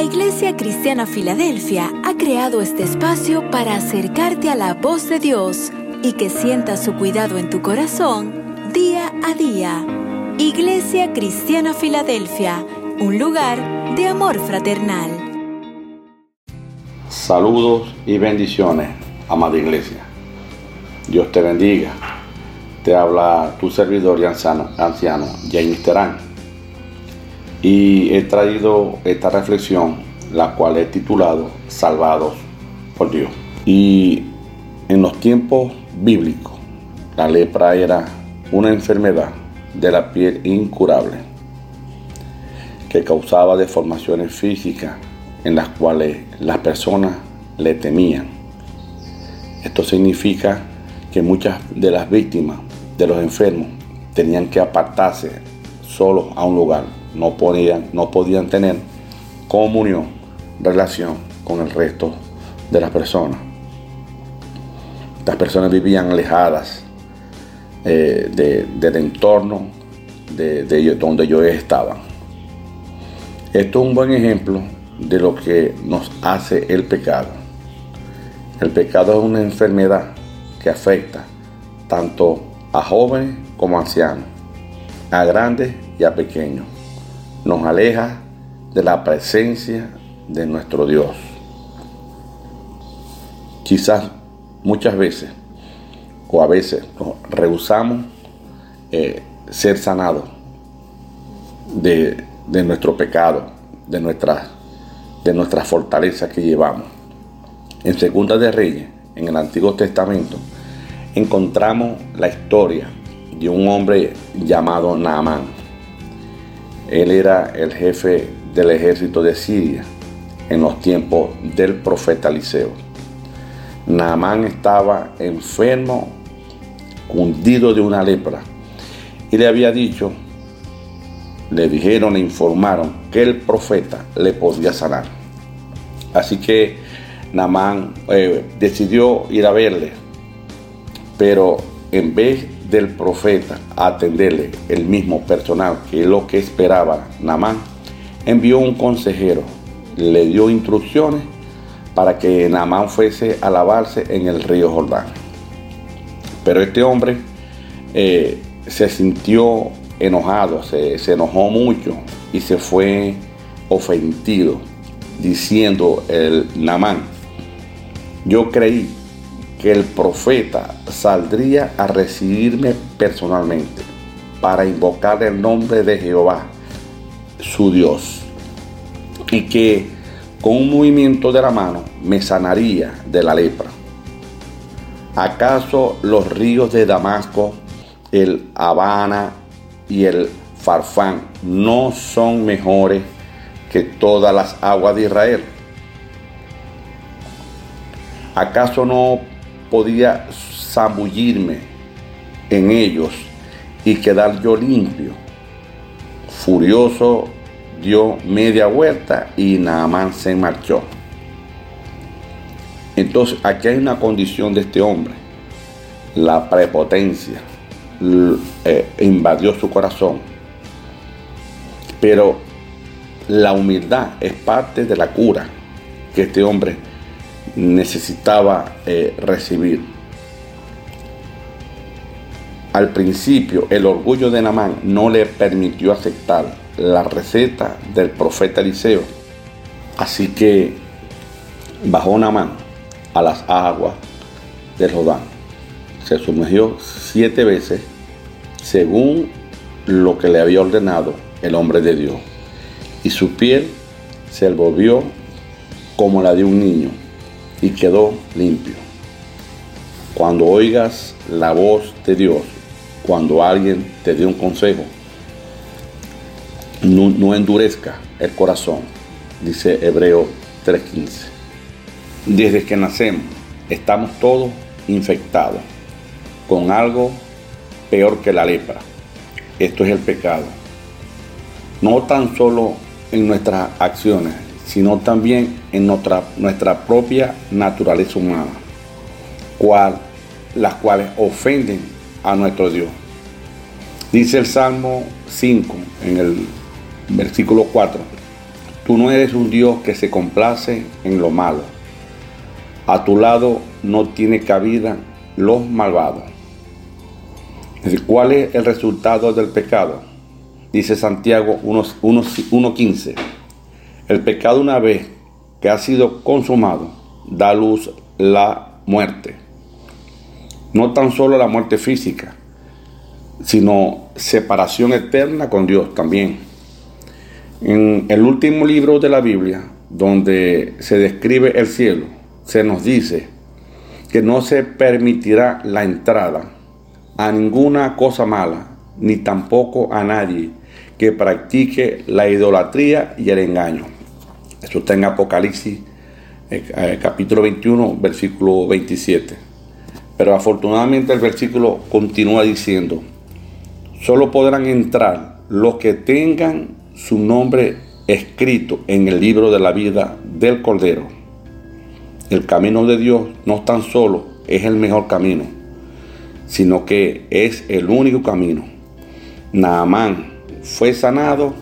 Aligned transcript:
La 0.00 0.06
Iglesia 0.06 0.56
Cristiana 0.56 1.04
Filadelfia 1.04 1.92
ha 2.06 2.16
creado 2.16 2.62
este 2.62 2.84
espacio 2.84 3.50
para 3.50 3.74
acercarte 3.74 4.48
a 4.48 4.54
la 4.54 4.72
voz 4.72 5.10
de 5.10 5.18
Dios 5.18 5.70
y 6.02 6.14
que 6.14 6.30
sientas 6.30 6.82
su 6.82 6.94
cuidado 6.94 7.36
en 7.36 7.50
tu 7.50 7.60
corazón 7.60 8.32
día 8.72 9.12
a 9.22 9.34
día. 9.34 9.84
Iglesia 10.38 11.12
Cristiana 11.12 11.74
Filadelfia, 11.74 12.64
un 12.98 13.18
lugar 13.18 13.94
de 13.94 14.06
amor 14.06 14.38
fraternal. 14.38 15.10
Saludos 17.10 17.94
y 18.06 18.16
bendiciones, 18.16 18.88
amada 19.28 19.58
iglesia. 19.58 19.98
Dios 21.08 21.30
te 21.30 21.42
bendiga. 21.42 21.92
Te 22.82 22.96
habla 22.96 23.54
tu 23.60 23.70
servidor 23.70 24.18
y 24.18 24.24
anciano, 24.24 24.70
anciano 24.78 25.26
James 25.52 25.82
Terán. 25.82 26.29
Y 27.62 28.14
he 28.14 28.22
traído 28.22 28.98
esta 29.04 29.30
reflexión, 29.30 29.96
la 30.32 30.54
cual 30.54 30.78
he 30.78 30.86
titulado 30.86 31.50
Salvados 31.68 32.34
por 32.96 33.10
Dios. 33.10 33.30
Y 33.66 34.24
en 34.88 35.02
los 35.02 35.18
tiempos 35.20 35.72
bíblicos, 36.00 36.54
la 37.16 37.28
lepra 37.28 37.74
era 37.74 38.06
una 38.52 38.70
enfermedad 38.70 39.30
de 39.74 39.92
la 39.92 40.10
piel 40.10 40.40
incurable 40.44 41.18
que 42.88 43.04
causaba 43.04 43.56
deformaciones 43.56 44.34
físicas 44.34 44.96
en 45.44 45.54
las 45.54 45.68
cuales 45.68 46.18
las 46.40 46.58
personas 46.58 47.12
le 47.56 47.74
temían. 47.74 48.26
Esto 49.62 49.84
significa 49.84 50.62
que 51.12 51.22
muchas 51.22 51.60
de 51.74 51.90
las 51.90 52.10
víctimas 52.10 52.58
de 52.96 53.06
los 53.06 53.18
enfermos 53.18 53.68
tenían 54.14 54.48
que 54.48 54.60
apartarse 54.60 55.30
solos 55.82 56.26
a 56.34 56.44
un 56.44 56.56
lugar, 56.56 56.84
no 57.14 57.36
podían, 57.36 57.86
no 57.92 58.10
podían 58.10 58.48
tener 58.48 58.76
comunión, 59.48 60.08
relación 60.60 61.16
con 61.44 61.60
el 61.60 61.70
resto 61.70 62.14
de 62.70 62.80
las 62.80 62.90
personas. 62.90 63.38
Las 65.26 65.36
personas 65.36 65.70
vivían 65.70 66.10
alejadas 66.10 66.82
eh, 67.84 68.30
del 68.32 68.96
entorno 68.96 69.66
de, 70.36 70.64
de 70.64 70.94
donde 70.94 71.24
ellos 71.24 71.42
estaban. 71.44 71.98
Esto 73.52 73.82
es 73.82 73.88
un 73.88 73.94
buen 73.94 74.12
ejemplo 74.12 74.62
de 74.98 75.18
lo 75.18 75.34
que 75.34 75.74
nos 75.84 76.10
hace 76.22 76.66
el 76.68 76.84
pecado. 76.84 77.28
El 78.60 78.70
pecado 78.70 79.12
es 79.12 79.24
una 79.24 79.40
enfermedad 79.40 80.12
que 80.62 80.70
afecta 80.70 81.24
tanto 81.88 82.42
a 82.72 82.82
jóvenes 82.82 83.36
como 83.56 83.78
a 83.78 83.80
ancianos, 83.80 84.24
a 85.10 85.24
grandes 85.24 85.74
y 85.98 86.04
a 86.04 86.14
pequeños. 86.14 86.66
Nos 87.44 87.64
aleja 87.64 88.18
de 88.72 88.82
la 88.82 89.02
presencia 89.02 89.90
de 90.28 90.46
nuestro 90.46 90.86
Dios. 90.86 91.16
Quizás 93.64 94.10
muchas 94.62 94.96
veces 94.96 95.30
o 96.28 96.42
a 96.42 96.46
veces 96.46 96.84
nos 96.98 97.14
rehusamos 97.28 98.04
eh, 98.92 99.22
ser 99.50 99.78
sanados 99.78 100.24
de, 101.74 102.24
de, 102.46 102.62
nuestro 102.62 102.96
pecado, 102.96 103.50
de 103.86 104.00
nuestras 104.00 104.60
de 105.24 105.34
nuestra 105.34 105.64
fortaleza 105.64 106.28
que 106.28 106.42
llevamos. 106.42 106.86
En 107.84 107.98
Segunda 107.98 108.38
de 108.38 108.50
Reyes, 108.50 108.88
en 109.14 109.28
el 109.28 109.36
Antiguo 109.36 109.74
Testamento, 109.74 110.36
encontramos 111.14 111.98
la 112.16 112.28
historia 112.28 112.88
de 113.38 113.48
un 113.48 113.68
hombre 113.68 114.14
llamado 114.34 114.96
Naamán. 114.96 115.59
Él 116.90 117.10
era 117.10 117.52
el 117.54 117.72
jefe 117.72 118.28
del 118.54 118.70
ejército 118.70 119.22
de 119.22 119.34
Siria 119.34 119.84
en 120.48 120.60
los 120.60 120.80
tiempos 120.80 121.30
del 121.56 121.76
profeta 121.76 122.28
Eliseo. 122.28 122.70
Naamán 123.86 124.44
estaba 124.44 125.14
enfermo, 125.18 126.08
hundido 127.08 127.72
de 127.72 127.80
una 127.80 128.02
lepra, 128.02 128.40
y 129.30 129.38
le 129.38 129.46
había 129.46 129.72
dicho 129.72 130.12
le 131.50 131.68
dijeron, 131.68 132.14
le 132.14 132.20
informaron 132.20 132.92
que 133.10 133.22
el 133.22 133.36
profeta 133.38 134.04
le 134.16 134.32
podía 134.32 134.72
sanar. 134.72 135.04
Así 136.14 136.38
que 136.38 136.78
Namán 137.32 137.94
eh, 138.08 138.44
decidió 138.58 139.26
ir 139.30 139.46
a 139.46 139.52
verle, 139.52 139.92
pero 141.18 141.58
en 141.92 142.14
vez 142.14 142.46
del 142.70 142.88
profeta 142.88 143.58
atenderle 143.76 144.50
el 144.68 144.84
mismo 144.84 145.22
personal 145.22 145.78
que 145.90 146.04
lo 146.06 146.26
que 146.26 146.38
esperaba 146.38 147.08
Namán, 147.20 147.58
envió 148.26 148.58
un 148.58 148.74
consejero, 148.74 149.42
le 149.96 150.26
dio 150.26 150.50
instrucciones 150.50 151.22
para 151.94 152.18
que 152.18 152.48
Namán 152.48 152.88
fuese 152.88 153.38
a 153.40 153.50
lavarse 153.50 154.04
en 154.08 154.28
el 154.28 154.42
río 154.42 154.70
Jordán. 154.70 155.06
Pero 156.44 156.62
este 156.62 156.82
hombre 156.82 157.18
eh, 157.92 158.40
se 158.66 158.88
sintió 158.88 159.70
enojado, 159.98 160.62
se, 160.62 160.96
enojó 161.12 161.50
mucho 161.50 161.96
y 162.32 162.40
se 162.40 162.56
fue 162.56 163.14
ofendido, 163.68 164.60
diciendo 165.20 166.02
el 166.08 166.48
Namán, 166.56 167.02
yo 168.24 168.50
creí 168.50 168.88
que 169.60 169.70
el 169.70 169.84
profeta 169.84 170.74
saldría 170.88 171.74
a 171.76 171.86
recibirme 171.86 172.74
personalmente 172.96 173.82
para 174.40 174.64
invocar 174.64 175.22
el 175.22 175.40
nombre 175.40 175.82
de 175.82 175.98
Jehová, 175.98 176.46
su 177.38 177.70
Dios, 177.70 178.22
y 179.30 179.42
que 179.42 179.90
con 180.40 180.56
un 180.56 180.70
movimiento 180.70 181.30
de 181.30 181.42
la 181.42 181.50
mano 181.50 181.84
me 182.02 182.22
sanaría 182.22 182.94
de 183.04 183.22
la 183.22 183.34
lepra. 183.34 183.68
¿Acaso 185.14 185.98
los 186.02 186.26
ríos 186.30 186.72
de 186.72 186.86
Damasco, 186.86 187.52
el 188.10 188.48
Habana, 188.54 189.32
y 189.90 190.04
el 190.04 190.30
farfán 190.56 191.22
no 191.42 191.92
son 191.92 192.46
mejores 192.46 193.02
que 193.70 193.82
todas 193.82 194.34
las 194.34 194.56
aguas 194.62 194.94
de 194.94 195.02
Israel? 195.02 195.44
¿Acaso 198.34 198.86
no 198.86 199.20
podía 199.70 200.28
zambullirme 200.32 201.58
en 202.50 202.70
ellos 202.70 203.10
y 203.84 203.96
quedar 203.96 204.42
yo 204.42 204.56
limpio? 204.56 205.12
Furioso 206.28 207.28
dio 207.80 208.18
media 208.24 208.66
vuelta 208.66 209.30
y 209.36 209.56
Naamán 209.58 210.12
se 210.12 210.34
marchó. 210.34 210.82
Entonces 212.96 213.38
aquí 213.42 213.68
hay 213.68 213.76
una 213.76 213.98
condición 213.98 214.52
de 214.52 214.62
este 214.62 214.80
hombre, 214.80 215.14
la 216.14 216.50
prepotencia. 216.50 217.40
Eh, 218.64 218.86
invadió 219.00 219.54
su 219.54 219.68
corazón. 219.68 220.18
Pero 222.00 222.38
la 223.28 223.52
humildad 223.52 224.10
es 224.20 224.32
parte 224.32 224.84
de 224.84 224.96
la 224.96 225.08
cura 225.08 225.46
que 226.14 226.22
este 226.22 226.42
hombre 226.42 226.76
necesitaba 227.56 228.76
eh, 228.86 229.14
recibir. 229.18 229.84
Al 232.72 232.90
principio, 232.90 233.66
el 233.70 233.86
orgullo 233.86 234.30
de 234.30 234.42
Namán 234.42 234.76
no 234.84 235.10
le 235.10 235.26
permitió 235.26 235.92
aceptar 235.92 236.54
la 236.76 237.02
receta 237.02 237.76
del 237.94 238.10
profeta 238.10 238.60
Eliseo. 238.60 239.02
Así 239.98 240.28
que 240.28 240.76
bajó 241.84 242.16
Namán 242.18 242.52
a 243.12 243.22
las 243.22 243.44
aguas 243.48 243.94
del 244.78 244.92
Jordán 244.92 245.40
se 246.10 246.18
sumergió 246.18 246.76
siete 246.80 247.44
veces 247.44 247.82
según 248.60 249.30
lo 249.86 250.18
que 250.18 250.28
le 250.28 250.40
había 250.40 250.60
ordenado 250.60 251.14
el 251.40 251.54
hombre 251.54 251.80
de 251.80 251.94
Dios. 251.94 252.16
Y 253.04 253.10
su 253.10 253.36
piel 253.36 253.68
se 254.28 254.50
volvió 254.50 255.04
como 255.94 256.20
la 256.20 256.34
de 256.34 256.42
un 256.42 256.58
niño 256.58 256.90
y 257.62 257.70
quedó 257.70 258.14
limpio. 258.34 258.74
Cuando 260.14 260.46
oigas 260.46 261.14
la 261.30 261.52
voz 261.52 261.94
de 262.04 262.14
Dios, 262.16 262.42
cuando 263.02 263.42
alguien 263.42 263.84
te 264.04 264.14
dé 264.14 264.26
un 264.26 264.34
consejo, 264.34 264.84
no, 266.82 267.34
endurezca 267.34 267.98
el 268.18 268.30
corazón, 268.30 268.80
dice 269.42 269.78
Hebreo 269.82 270.26
3:15. 270.64 271.28
Desde 272.26 272.64
que 272.64 272.76
nacemos, 272.76 273.22
estamos 273.68 274.10
todos 274.18 274.50
infectados 274.88 275.60
con 276.48 276.70
algo 276.70 277.10
peor 277.90 278.20
que 278.20 278.32
la 278.32 278.44
lepra. 278.44 278.80
Esto 279.58 279.84
es 279.84 279.90
el 279.90 279.98
pecado. 279.98 280.44
No 281.80 282.02
tan 282.02 282.36
solo 282.36 282.74
en 283.12 283.26
nuestras 283.26 283.70
acciones, 283.78 284.34
sino 284.66 284.98
también 284.98 285.59
en 285.72 285.86
nuestra, 285.86 286.22
nuestra 286.36 286.86
propia 286.86 287.34
naturaleza 287.50 288.18
humana, 288.18 288.50
las 290.54 290.74
cuales 290.74 291.08
ofenden 291.16 291.80
a 292.22 292.34
nuestro 292.34 292.70
Dios. 292.70 292.88
Dice 294.12 294.38
el 294.38 294.46
Salmo 294.46 295.04
5 295.28 295.74
en 296.04 296.16
el 296.16 296.46
versículo 297.08 297.64
4, 297.64 298.00
tú 298.86 298.98
no 298.98 299.10
eres 299.10 299.34
un 299.34 299.50
Dios 299.50 299.80
que 299.84 299.94
se 299.94 300.10
complace 300.10 300.84
en 301.04 301.20
lo 301.20 301.30
malo. 301.30 301.62
A 302.86 303.04
tu 303.04 303.16
lado 303.16 303.60
no 303.82 304.08
tiene 304.08 304.40
cabida 304.40 304.96
los 305.36 305.64
malvados. 305.64 306.24
¿Cuál 308.06 308.32
es 308.32 308.54
el 308.54 308.64
resultado 308.64 309.32
del 309.32 309.46
pecado? 309.48 310.02
Dice 310.72 310.96
Santiago 310.96 311.60
1.15. 311.62 313.14
El 314.08 314.20
pecado 314.20 314.60
una 314.60 314.78
vez 314.78 315.06
que 315.60 315.68
ha 315.68 315.78
sido 315.78 316.22
consumado 316.22 316.90
da 317.26 317.54
luz 317.54 317.90
la 318.18 318.80
muerte. 318.86 319.36
No 320.72 320.92
tan 320.92 321.12
solo 321.12 321.38
la 321.38 321.46
muerte 321.46 321.78
física, 321.78 322.34
sino 323.42 324.08
separación 324.16 324.92
eterna 324.92 325.48
con 325.48 325.66
Dios 325.66 325.94
también. 325.94 326.38
En 327.62 328.06
el 328.08 328.22
último 328.22 328.66
libro 328.66 328.98
de 328.98 329.08
la 329.08 329.20
Biblia, 329.20 329.64
donde 329.88 330.74
se 330.78 330.98
describe 330.98 331.58
el 331.58 331.66
cielo, 331.66 332.06
se 332.44 332.64
nos 332.64 332.84
dice 332.84 333.28
que 334.10 334.22
no 334.22 334.42
se 334.42 334.64
permitirá 334.64 335.60
la 335.64 335.84
entrada 335.84 336.50
a 337.16 337.32
ninguna 337.32 337.96
cosa 337.96 338.26
mala, 338.26 338.68
ni 338.98 339.16
tampoco 339.16 339.92
a 339.92 340.02
nadie 340.04 340.50
que 340.98 341.12
practique 341.12 342.04
la 342.06 342.28
idolatría 342.28 343.14
y 343.18 343.30
el 343.30 343.38
engaño. 343.38 343.99
Esto 344.62 344.80
está 344.80 344.92
en 344.92 345.04
Apocalipsis 345.04 345.78
eh, 346.50 346.64
eh, 346.76 346.98
capítulo 347.00 347.40
21, 347.42 347.96
versículo 347.98 348.68
27. 348.68 349.34
Pero 350.18 350.34
afortunadamente 350.34 351.14
el 351.14 351.20
versículo 351.20 351.80
continúa 351.90 352.42
diciendo, 352.42 353.02
solo 354.02 354.30
podrán 354.30 354.66
entrar 354.66 355.38
los 355.48 355.76
que 355.76 355.94
tengan 355.94 356.68
su 356.94 357.18
nombre 357.18 357.76
escrito 358.06 358.80
en 358.86 359.08
el 359.08 359.18
libro 359.18 359.50
de 359.50 359.60
la 359.60 359.72
vida 359.72 360.18
del 360.24 360.60
Cordero. 360.60 361.08
El 362.28 362.44
camino 362.44 362.84
de 362.84 362.98
Dios 362.98 363.28
no 363.46 363.62
tan 363.62 363.82
solo 363.82 364.26
es 364.46 364.64
el 364.64 364.76
mejor 364.76 365.06
camino, 365.06 365.44
sino 366.46 366.84
que 366.84 367.26
es 367.30 367.64
el 367.68 367.88
único 367.88 368.22
camino. 368.22 368.64
Naamán 369.54 370.32
fue 370.62 370.92
sanado 370.92 371.54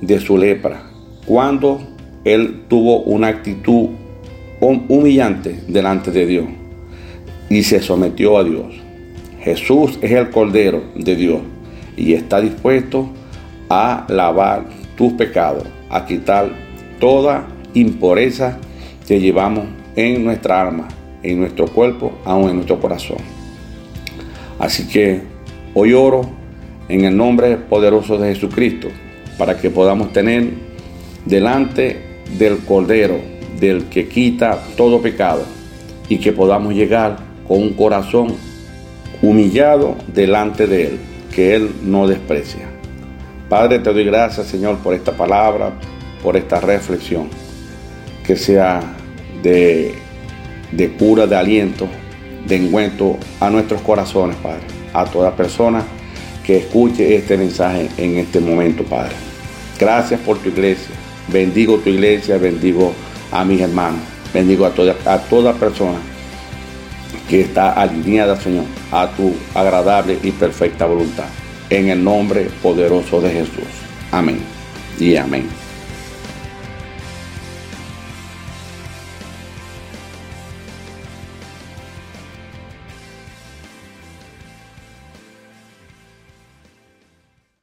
de 0.00 0.18
su 0.18 0.36
lepra 0.36 0.90
cuando 1.26 1.93
él 2.24 2.62
tuvo 2.68 3.00
una 3.02 3.28
actitud 3.28 3.90
humillante 4.60 5.60
delante 5.68 6.10
de 6.10 6.26
Dios 6.26 6.46
y 7.50 7.62
se 7.62 7.80
sometió 7.80 8.38
a 8.38 8.44
Dios. 8.44 8.66
Jesús 9.40 9.98
es 10.00 10.10
el 10.10 10.30
Cordero 10.30 10.82
de 10.94 11.16
Dios 11.16 11.40
y 11.96 12.14
está 12.14 12.40
dispuesto 12.40 13.08
a 13.68 14.06
lavar 14.08 14.64
tus 14.96 15.12
pecados, 15.12 15.64
a 15.90 16.06
quitar 16.06 16.50
toda 16.98 17.46
impureza 17.74 18.58
que 19.06 19.20
llevamos 19.20 19.66
en 19.96 20.24
nuestra 20.24 20.62
alma, 20.62 20.88
en 21.22 21.40
nuestro 21.40 21.66
cuerpo, 21.66 22.12
aún 22.24 22.48
en 22.48 22.56
nuestro 22.56 22.80
corazón. 22.80 23.18
Así 24.58 24.88
que 24.88 25.20
hoy 25.74 25.92
oro 25.92 26.22
en 26.88 27.04
el 27.04 27.16
nombre 27.16 27.56
poderoso 27.56 28.16
de 28.16 28.34
Jesucristo 28.34 28.88
para 29.36 29.58
que 29.58 29.68
podamos 29.68 30.12
tener 30.12 30.48
delante 31.26 32.03
del 32.38 32.58
Cordero, 32.58 33.18
del 33.60 33.84
que 33.84 34.08
quita 34.08 34.58
todo 34.76 35.00
pecado, 35.00 35.44
y 36.08 36.18
que 36.18 36.32
podamos 36.32 36.74
llegar 36.74 37.18
con 37.46 37.62
un 37.62 37.72
corazón 37.74 38.34
humillado 39.22 39.96
delante 40.06 40.66
de 40.66 40.88
Él, 40.88 40.98
que 41.34 41.54
Él 41.54 41.70
no 41.82 42.06
desprecia. 42.06 42.68
Padre, 43.48 43.78
te 43.78 43.92
doy 43.92 44.04
gracias, 44.04 44.46
Señor, 44.46 44.78
por 44.78 44.94
esta 44.94 45.12
palabra, 45.12 45.72
por 46.22 46.36
esta 46.36 46.60
reflexión, 46.60 47.28
que 48.26 48.36
sea 48.36 48.80
de, 49.42 49.94
de 50.72 50.92
cura, 50.92 51.26
de 51.26 51.36
aliento, 51.36 51.86
de 52.46 52.56
encuentro 52.56 53.18
a 53.40 53.50
nuestros 53.50 53.80
corazones, 53.82 54.36
Padre, 54.36 54.62
a 54.92 55.04
toda 55.04 55.34
persona 55.34 55.82
que 56.44 56.58
escuche 56.58 57.16
este 57.16 57.36
mensaje 57.36 57.88
en 57.96 58.18
este 58.18 58.40
momento, 58.40 58.84
Padre. 58.84 59.14
Gracias 59.78 60.20
por 60.20 60.38
tu 60.38 60.50
iglesia. 60.50 60.94
Bendigo 61.28 61.78
tu 61.78 61.90
iglesia, 61.90 62.38
bendigo 62.38 62.92
a 63.32 63.44
mis 63.44 63.60
hermanos, 63.60 64.00
bendigo 64.32 64.66
a 64.66 64.70
toda, 64.70 64.96
a 65.06 65.18
toda 65.18 65.54
persona 65.54 65.98
que 67.28 67.40
está 67.42 67.72
alineada, 67.72 68.38
Señor, 68.40 68.64
a 68.92 69.08
tu 69.08 69.34
agradable 69.54 70.18
y 70.22 70.30
perfecta 70.32 70.86
voluntad. 70.86 71.26
En 71.70 71.88
el 71.88 72.04
nombre 72.04 72.48
poderoso 72.62 73.20
de 73.20 73.30
Jesús. 73.30 73.64
Amén 74.12 74.38
y 75.00 75.16
amén. 75.16 75.63